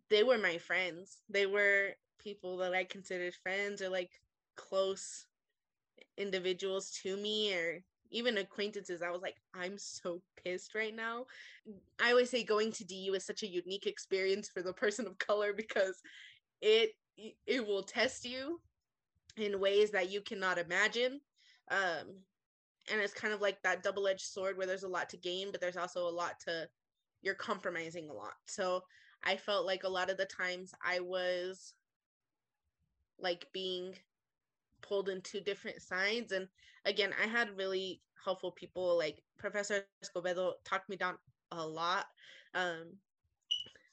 [0.09, 1.23] they were my friends.
[1.29, 4.11] They were people that i considered friends or like
[4.55, 5.25] close
[6.17, 9.01] individuals to me or even acquaintances.
[9.01, 11.25] I was like i'm so pissed right now.
[12.01, 15.17] I always say going to du is such a unique experience for the person of
[15.17, 16.01] color because
[16.61, 16.91] it
[17.47, 18.59] it will test you
[19.37, 21.21] in ways that you cannot imagine.
[21.71, 22.23] Um
[22.91, 25.61] and it's kind of like that double-edged sword where there's a lot to gain but
[25.61, 26.67] there's also a lot to
[27.21, 28.33] you're compromising a lot.
[28.45, 28.83] So
[29.23, 31.73] i felt like a lot of the times i was
[33.19, 33.95] like being
[34.81, 36.31] pulled into different sides.
[36.31, 36.47] And
[36.85, 41.17] again i had really helpful people like professor escobedo talked me down
[41.51, 42.05] a lot
[42.55, 42.93] um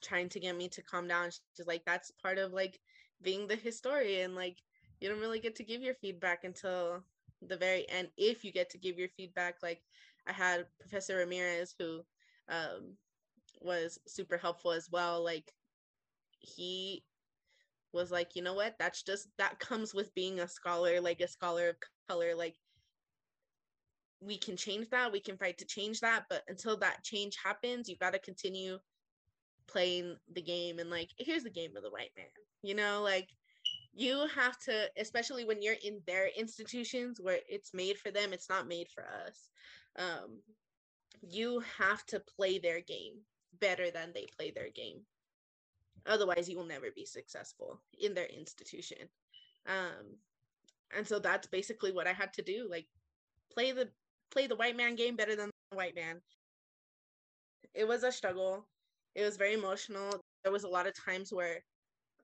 [0.00, 1.31] trying to get me to calm down.
[1.31, 2.81] She's like that's part of like
[3.22, 4.35] being the historian.
[4.35, 4.59] Like
[5.00, 7.05] you don't really get to give your feedback until
[7.46, 9.81] the very end if you get to give your feedback like
[10.26, 12.00] i had professor ramirez who
[12.50, 12.96] um,
[13.61, 15.53] was super helpful as well like
[16.40, 17.05] he
[17.92, 18.74] was like you know what?
[18.79, 21.76] That's just that comes with being a scholar like a scholar of
[22.09, 22.57] color like
[24.20, 27.88] we can change that we can fight to change that but until that change happens
[27.88, 28.79] you got to continue
[29.66, 32.26] playing the game and like here's the game of the white man
[32.62, 33.29] you know like
[33.92, 38.48] you have to especially when you're in their institutions where it's made for them it's
[38.48, 39.50] not made for us
[39.98, 40.40] um,
[41.29, 43.14] you have to play their game
[43.61, 45.00] better than they play their game.
[46.07, 48.98] Otherwise you will never be successful in their institution.
[49.66, 50.16] Um,
[50.96, 52.87] and so that's basically what i had to do like
[53.53, 53.88] play the
[54.33, 56.20] play the white man game better than the white man.
[57.74, 58.66] It was a struggle.
[59.14, 60.20] It was very emotional.
[60.42, 61.62] There was a lot of times where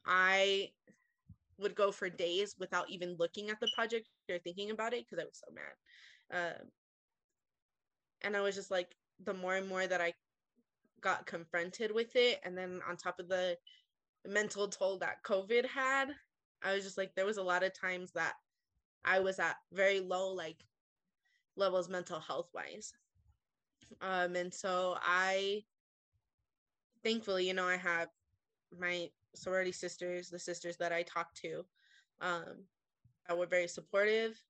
[0.06, 0.70] i
[1.58, 5.22] would go for days without even looking at the project or thinking about it because
[5.22, 5.74] I was so mad.
[6.38, 6.64] Uh,
[8.22, 10.12] and I was just like, the more and more that I
[11.00, 13.56] got confronted with it, and then on top of the
[14.26, 16.08] mental toll that COVID had,
[16.62, 18.34] I was just like, there was a lot of times that
[19.04, 20.64] I was at very low, like,
[21.56, 22.92] levels mental health wise.
[24.00, 25.64] Um, and so I,
[27.04, 28.08] thankfully, you know, I have
[28.76, 31.64] my sorority sisters, the sisters that I talked to,
[32.20, 32.64] um,
[33.28, 34.40] that were very supportive.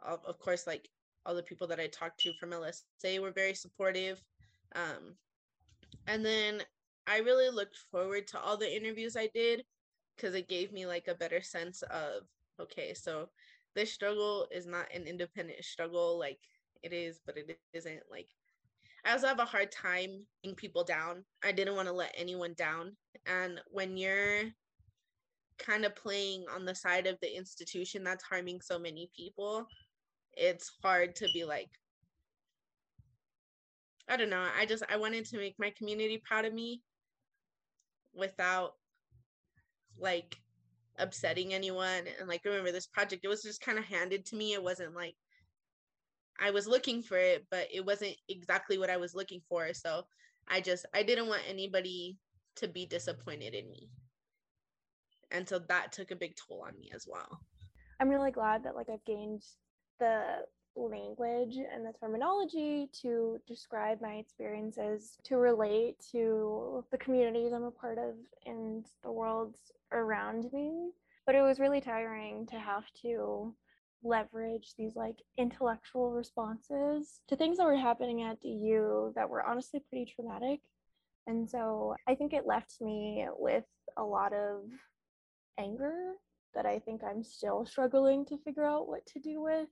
[0.00, 0.88] Of, of course, like
[1.24, 4.22] all the people that I talked to from LSA were very supportive.
[4.74, 5.14] Um,
[6.06, 6.62] and then
[7.06, 9.64] I really looked forward to all the interviews I did
[10.16, 12.22] because it gave me like a better sense of
[12.60, 13.28] okay, so
[13.74, 16.38] this struggle is not an independent struggle like
[16.82, 18.28] it is, but it isn't like
[19.06, 21.24] I also have a hard time being people down.
[21.44, 22.96] I didn't want to let anyone down.
[23.24, 24.42] And when you're
[25.58, 29.68] kind of playing on the side of the institution that's harming so many people,
[30.32, 31.70] it's hard to be like,
[34.08, 34.44] I don't know.
[34.58, 36.82] I just, I wanted to make my community proud of me
[38.12, 38.72] without
[39.98, 40.36] like
[40.98, 42.02] upsetting anyone.
[42.18, 44.52] And like, remember this project, it was just kind of handed to me.
[44.52, 45.14] It wasn't like,
[46.40, 49.72] I was looking for it, but it wasn't exactly what I was looking for.
[49.72, 50.02] So
[50.48, 52.18] I just I didn't want anybody
[52.56, 53.90] to be disappointed in me.
[55.30, 57.40] And so that took a big toll on me as well.
[58.00, 59.42] I'm really glad that like I've gained
[59.98, 60.44] the
[60.76, 67.70] language and the terminology to describe my experiences, to relate to the communities I'm a
[67.70, 70.90] part of and the worlds around me.
[71.24, 73.54] But it was really tiring to have to
[74.02, 79.80] leverage these like intellectual responses to things that were happening at DU that were honestly
[79.88, 80.60] pretty traumatic.
[81.26, 83.64] And so I think it left me with
[83.96, 84.60] a lot of
[85.58, 86.12] anger
[86.54, 89.68] that I think I'm still struggling to figure out what to do with.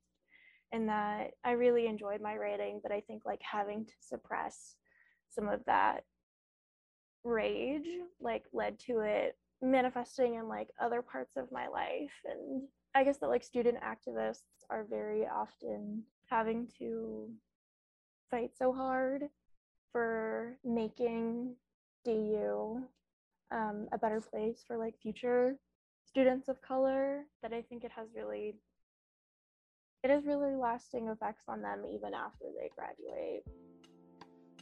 [0.72, 4.74] And that I really enjoyed my writing, but I think like having to suppress
[5.30, 6.02] some of that
[7.22, 7.86] rage
[8.20, 12.62] like led to it manifesting in like other parts of my life and
[12.94, 17.28] I guess that like student activists are very often having to
[18.30, 19.24] fight so hard
[19.92, 21.54] for making
[22.04, 22.82] DU
[23.50, 25.56] um, a better place for like future
[26.06, 28.54] students of color that I think it has really
[30.02, 33.42] it has really lasting effects on them even after they graduate.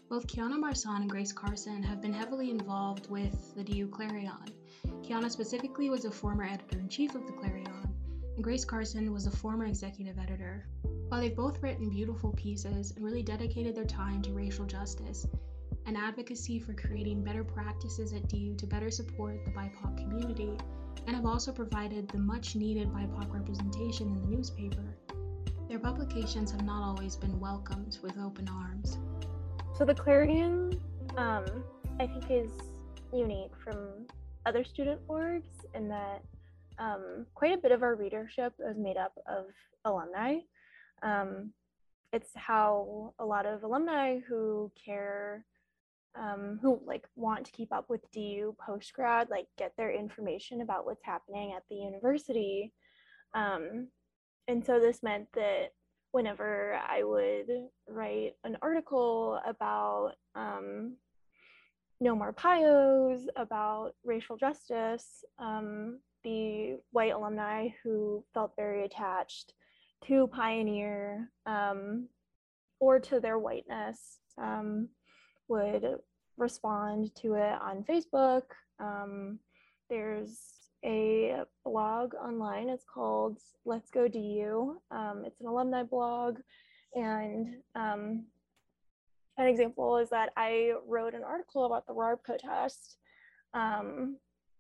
[0.08, 4.52] Both Kiana Marsan and Grace Carson have been heavily involved with the DU Clarion.
[5.02, 7.81] Kiana specifically was a former editor in chief of the Clarion,
[8.34, 10.66] and Grace Carson was a former executive editor.
[11.08, 15.26] While they've both written beautiful pieces and really dedicated their time to racial justice
[15.86, 20.56] and advocacy for creating better practices at DU to better support the BIPOC community,
[21.06, 24.96] and have also provided the much needed BIPOC representation in the newspaper,
[25.68, 28.98] their publications have not always been welcomed with open arms.
[29.74, 30.80] So the Clarion,
[31.16, 31.46] um,
[31.98, 32.52] I think, is
[33.12, 34.06] unique from
[34.46, 36.22] other student orgs in that
[36.78, 39.46] um, quite a bit of our readership is made up of
[39.84, 40.36] alumni.
[41.02, 41.52] Um,
[42.12, 45.44] it's how a lot of alumni who care,
[46.14, 50.60] um, who like want to keep up with DU post grad, like get their information
[50.60, 52.72] about what's happening at the university.
[53.34, 53.88] Um,
[54.48, 55.70] and so this meant that
[56.10, 57.50] whenever I would
[57.88, 60.96] write an article about um,
[62.02, 69.54] no more PIOs, about racial justice, um, the white alumni who felt very attached
[70.06, 72.08] to Pioneer um,
[72.80, 74.88] or to their whiteness um,
[75.46, 75.84] would
[76.36, 78.42] respond to it on Facebook.
[78.80, 79.38] Um,
[79.88, 80.38] there's
[80.84, 82.68] a blog online.
[82.68, 84.80] It's called Let's Go DU.
[84.90, 86.38] Um, it's an alumni blog.
[86.94, 88.24] And um,
[89.42, 92.96] an example is that I wrote an article about the RARB protest.
[93.54, 94.16] Um,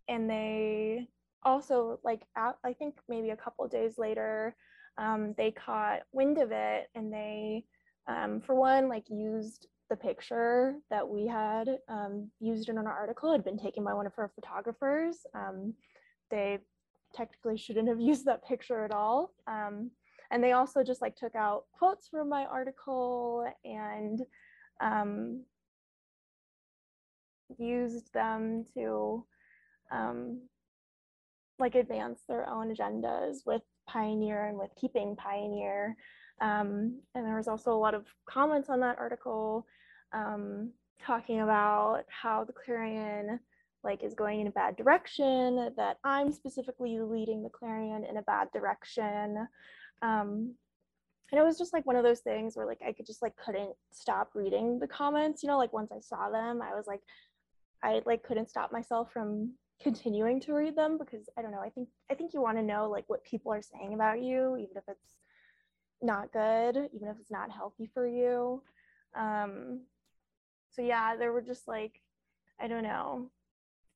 [0.08, 1.08] and they
[1.44, 4.54] also like i think maybe a couple days later
[4.98, 7.64] um, they caught wind of it and they
[8.08, 13.32] um, for one like used the picture that we had um, used in an article
[13.32, 15.74] had been taken by one of our photographers um,
[16.30, 16.58] they
[17.14, 19.90] technically shouldn't have used that picture at all um,
[20.30, 24.20] and they also just like took out quotes from my article and
[24.80, 25.44] um,
[27.58, 29.24] used them to
[29.90, 30.40] um,
[31.58, 35.96] like advance their own agendas with Pioneer and with keeping Pioneer.
[36.40, 39.66] Um, and there was also a lot of comments on that article
[40.12, 43.38] um, talking about how the Clarion
[43.84, 48.22] like is going in a bad direction, that I'm specifically leading the Clarion in a
[48.22, 49.48] bad direction.
[50.02, 50.54] Um,
[51.32, 53.34] and it was just like one of those things where like I could just like
[53.36, 57.00] couldn't stop reading the comments, you know, like once I saw them, I was like,
[57.82, 61.62] I like couldn't stop myself from continuing to read them because I don't know.
[61.64, 64.56] I think I think you want to know like what people are saying about you,
[64.56, 65.16] even if it's
[66.02, 68.62] not good, even if it's not healthy for you.
[69.16, 69.80] Um,
[70.70, 72.00] so yeah, there were just like
[72.60, 73.30] I don't know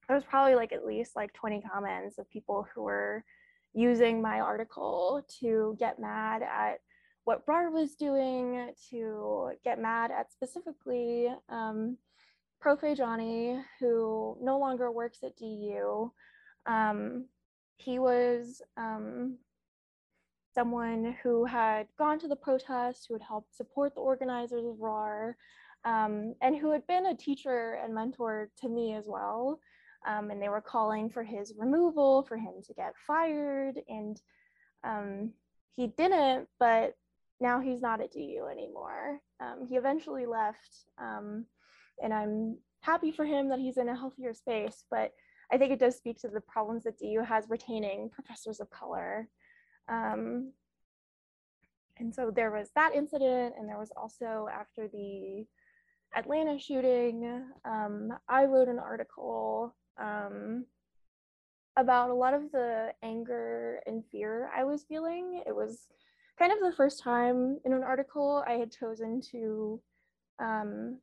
[0.07, 3.25] there was probably like at least like 20 comments of people who were
[3.75, 6.79] using my article to get mad at
[7.27, 11.99] what RAR was doing, to get mad at specifically um,
[12.97, 16.13] Johnny, who no longer works at DU.
[16.67, 17.27] Um,
[17.79, 19.39] he was um,
[20.55, 25.37] someone who had gone to the protest, who had helped support the organizers of RAR,
[25.85, 29.59] um, and who had been a teacher and mentor to me as well.
[30.07, 34.21] Um, and they were calling for his removal, for him to get fired, and
[34.85, 35.33] um,
[35.75, 36.95] he didn't, but
[37.41, 39.21] now he's not at DU anymore.
[39.41, 41.45] Um, he eventually left, um,
[42.03, 45.13] and I'm happy for him that he's in a healthier space, but
[45.53, 49.29] I think it does speak to the problems that DU has retaining professors of color.
[49.89, 50.53] Um,
[51.99, 55.47] and so there was that incident, and there was also after the
[56.15, 60.65] Atlanta shooting, um, I wrote an article um,
[61.77, 65.43] about a lot of the anger and fear I was feeling.
[65.47, 65.89] It was
[66.39, 69.81] kind of the first time in an article I had chosen to
[70.39, 70.99] um,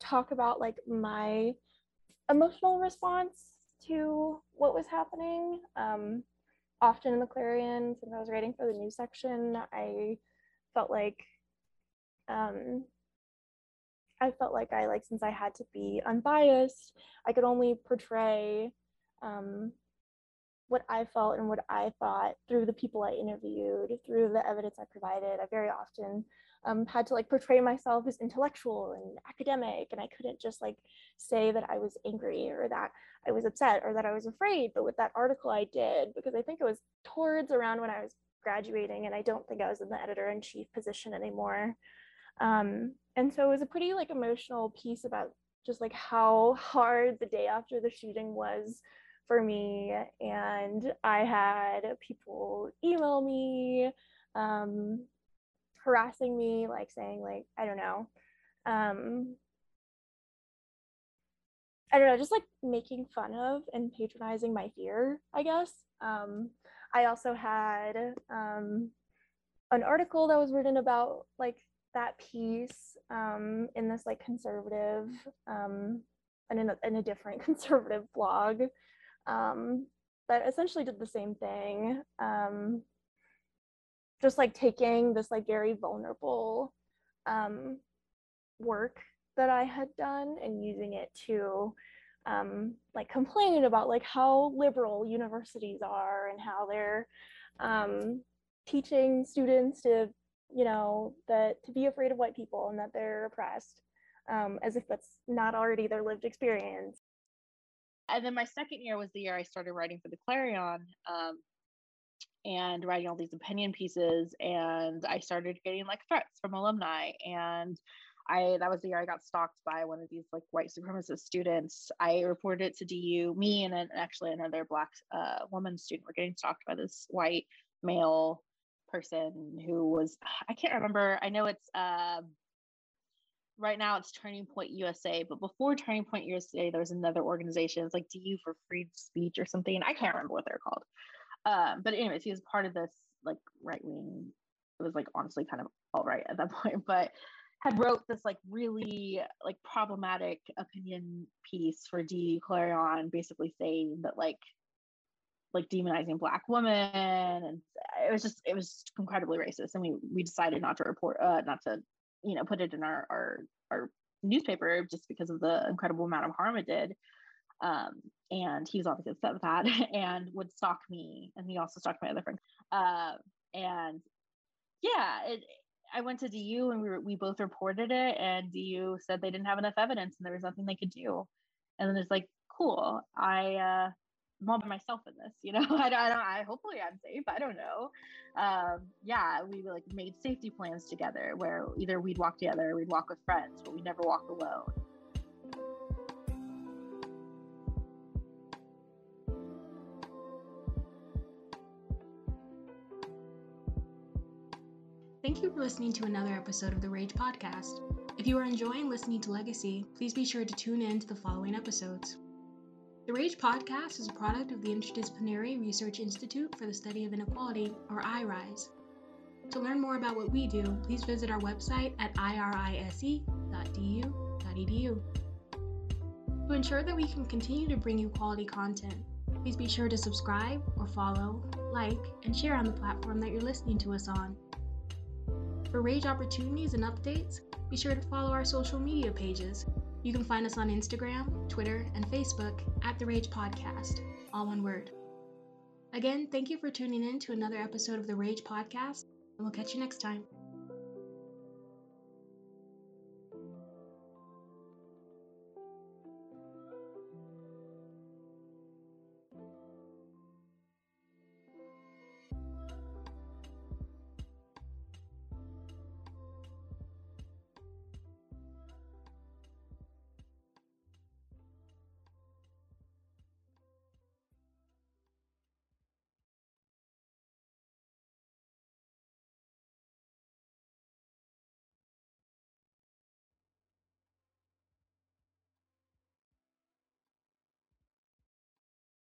[0.00, 1.52] talk about like my
[2.30, 3.54] emotional response
[3.86, 5.60] to what was happening.
[5.76, 6.24] Um,
[6.80, 10.18] often in the Clarion, since I was writing for the news section, I
[10.74, 11.22] felt like
[12.28, 12.84] um,
[14.20, 16.92] I felt like I like since I had to be unbiased,
[17.26, 18.72] I could only portray
[19.22, 19.72] um,
[20.70, 24.76] what I felt and what I thought through the people I interviewed, through the evidence
[24.78, 25.40] I provided.
[25.40, 26.24] I very often
[26.64, 30.76] um, had to like portray myself as intellectual and academic, and I couldn't just like
[31.16, 32.92] say that I was angry or that
[33.26, 34.70] I was upset or that I was afraid.
[34.72, 38.00] But with that article, I did because I think it was towards around when I
[38.00, 41.74] was graduating, and I don't think I was in the editor in chief position anymore.
[42.40, 45.32] Um, and so it was a pretty like emotional piece about
[45.66, 48.80] just like how hard the day after the shooting was
[49.30, 53.92] for me and i had people email me
[54.34, 55.00] um,
[55.84, 58.08] harassing me, like saying like, I don't know,
[58.66, 59.36] um,
[61.92, 65.72] I don't know, just like making fun of and patronizing my fear, I guess.
[66.00, 66.50] Um,
[66.94, 68.90] I also had um,
[69.70, 71.56] an article that was written about like
[71.94, 75.08] that piece um, in this like conservative
[75.48, 76.02] um,
[76.48, 78.62] and in a, in a different conservative blog
[79.26, 79.86] um,
[80.28, 82.02] that essentially did the same thing.
[82.18, 82.82] Um,
[84.20, 86.74] just like taking this like very vulnerable
[87.26, 87.78] um,
[88.58, 89.00] work
[89.36, 91.74] that I had done and using it to
[92.26, 97.06] um, like complain about like how liberal universities are and how they're
[97.58, 98.22] um,
[98.66, 100.08] teaching students to
[100.54, 103.80] you know that to be afraid of white people and that they're oppressed
[104.30, 106.99] um, as if that's not already their lived experience
[108.12, 111.38] and then my second year was the year i started writing for the clarion um,
[112.44, 117.78] and writing all these opinion pieces and i started getting like threats from alumni and
[118.28, 121.20] i that was the year i got stalked by one of these like white supremacist
[121.20, 121.90] students.
[121.98, 126.34] I reported it to du me and actually another black uh, woman student were getting
[126.36, 127.46] stalked by this white
[127.82, 128.42] male
[128.90, 130.16] person who was
[130.48, 132.20] i can't remember i know it's uh,
[133.60, 137.84] right now it's turning point usa but before turning point usa there was another organization.
[137.84, 139.80] It's like du for free speech or something?
[139.82, 140.82] I can't remember what they're called.
[141.44, 142.90] Um, but anyways, he was part of this
[143.24, 144.26] like right wing.
[144.78, 147.12] It was like honestly kind of alt-right at that point, but
[147.60, 154.16] had wrote this like really like problematic opinion piece for D Clarion, basically saying that
[154.16, 154.38] like
[155.52, 157.60] like demonizing black women and
[158.06, 161.40] it was just it was incredibly racist and we we decided not to report uh
[161.44, 161.78] not to
[162.22, 163.38] you know put it in our our
[163.70, 163.90] our
[164.22, 166.94] newspaper just because of the incredible amount of harm it did
[167.62, 168.00] um,
[168.30, 171.32] and he was obviously upset with that and would stalk me.
[171.36, 172.38] And he also stalked my other friend.
[172.72, 173.12] Uh,
[173.54, 174.00] and
[174.82, 175.44] yeah, it,
[175.94, 179.30] I went to DU and we, were, we both reported it, and DU said they
[179.30, 181.26] didn't have enough evidence and there was nothing they could do.
[181.78, 183.90] And then it's like, cool, I, uh,
[184.40, 185.60] I'm all by myself in this, you know.
[185.70, 186.18] I, don't, I don't.
[186.18, 187.24] I hopefully I'm safe.
[187.28, 187.90] I don't know.
[188.36, 192.88] Um, yeah, we like made safety plans together where either we'd walk together, or we'd
[192.88, 194.72] walk with friends, but we never walk alone.
[205.22, 207.82] Thank you for listening to another episode of the Rage Podcast.
[208.18, 211.14] If you are enjoying listening to Legacy, please be sure to tune in to the
[211.14, 212.16] following episodes.
[213.10, 217.12] The Rage Podcast is a product of the Interdisciplinary Research Institute for the Study of
[217.12, 218.68] Inequality, or IRISE.
[219.50, 223.24] To learn more about what we do, please visit our website at irise.du.edu.
[226.46, 228.94] To ensure that we can continue to bring you quality content,
[229.42, 231.42] please be sure to subscribe or follow,
[231.72, 234.36] like, and share on the platform that you're listening to us on.
[235.72, 239.66] For Rage opportunities and updates, be sure to follow our social media pages.
[240.02, 244.00] You can find us on Instagram, Twitter, and Facebook at The Rage Podcast,
[244.32, 244.90] all one word.
[245.92, 249.04] Again, thank you for tuning in to another episode of The Rage Podcast,
[249.36, 250.24] and we'll catch you next time.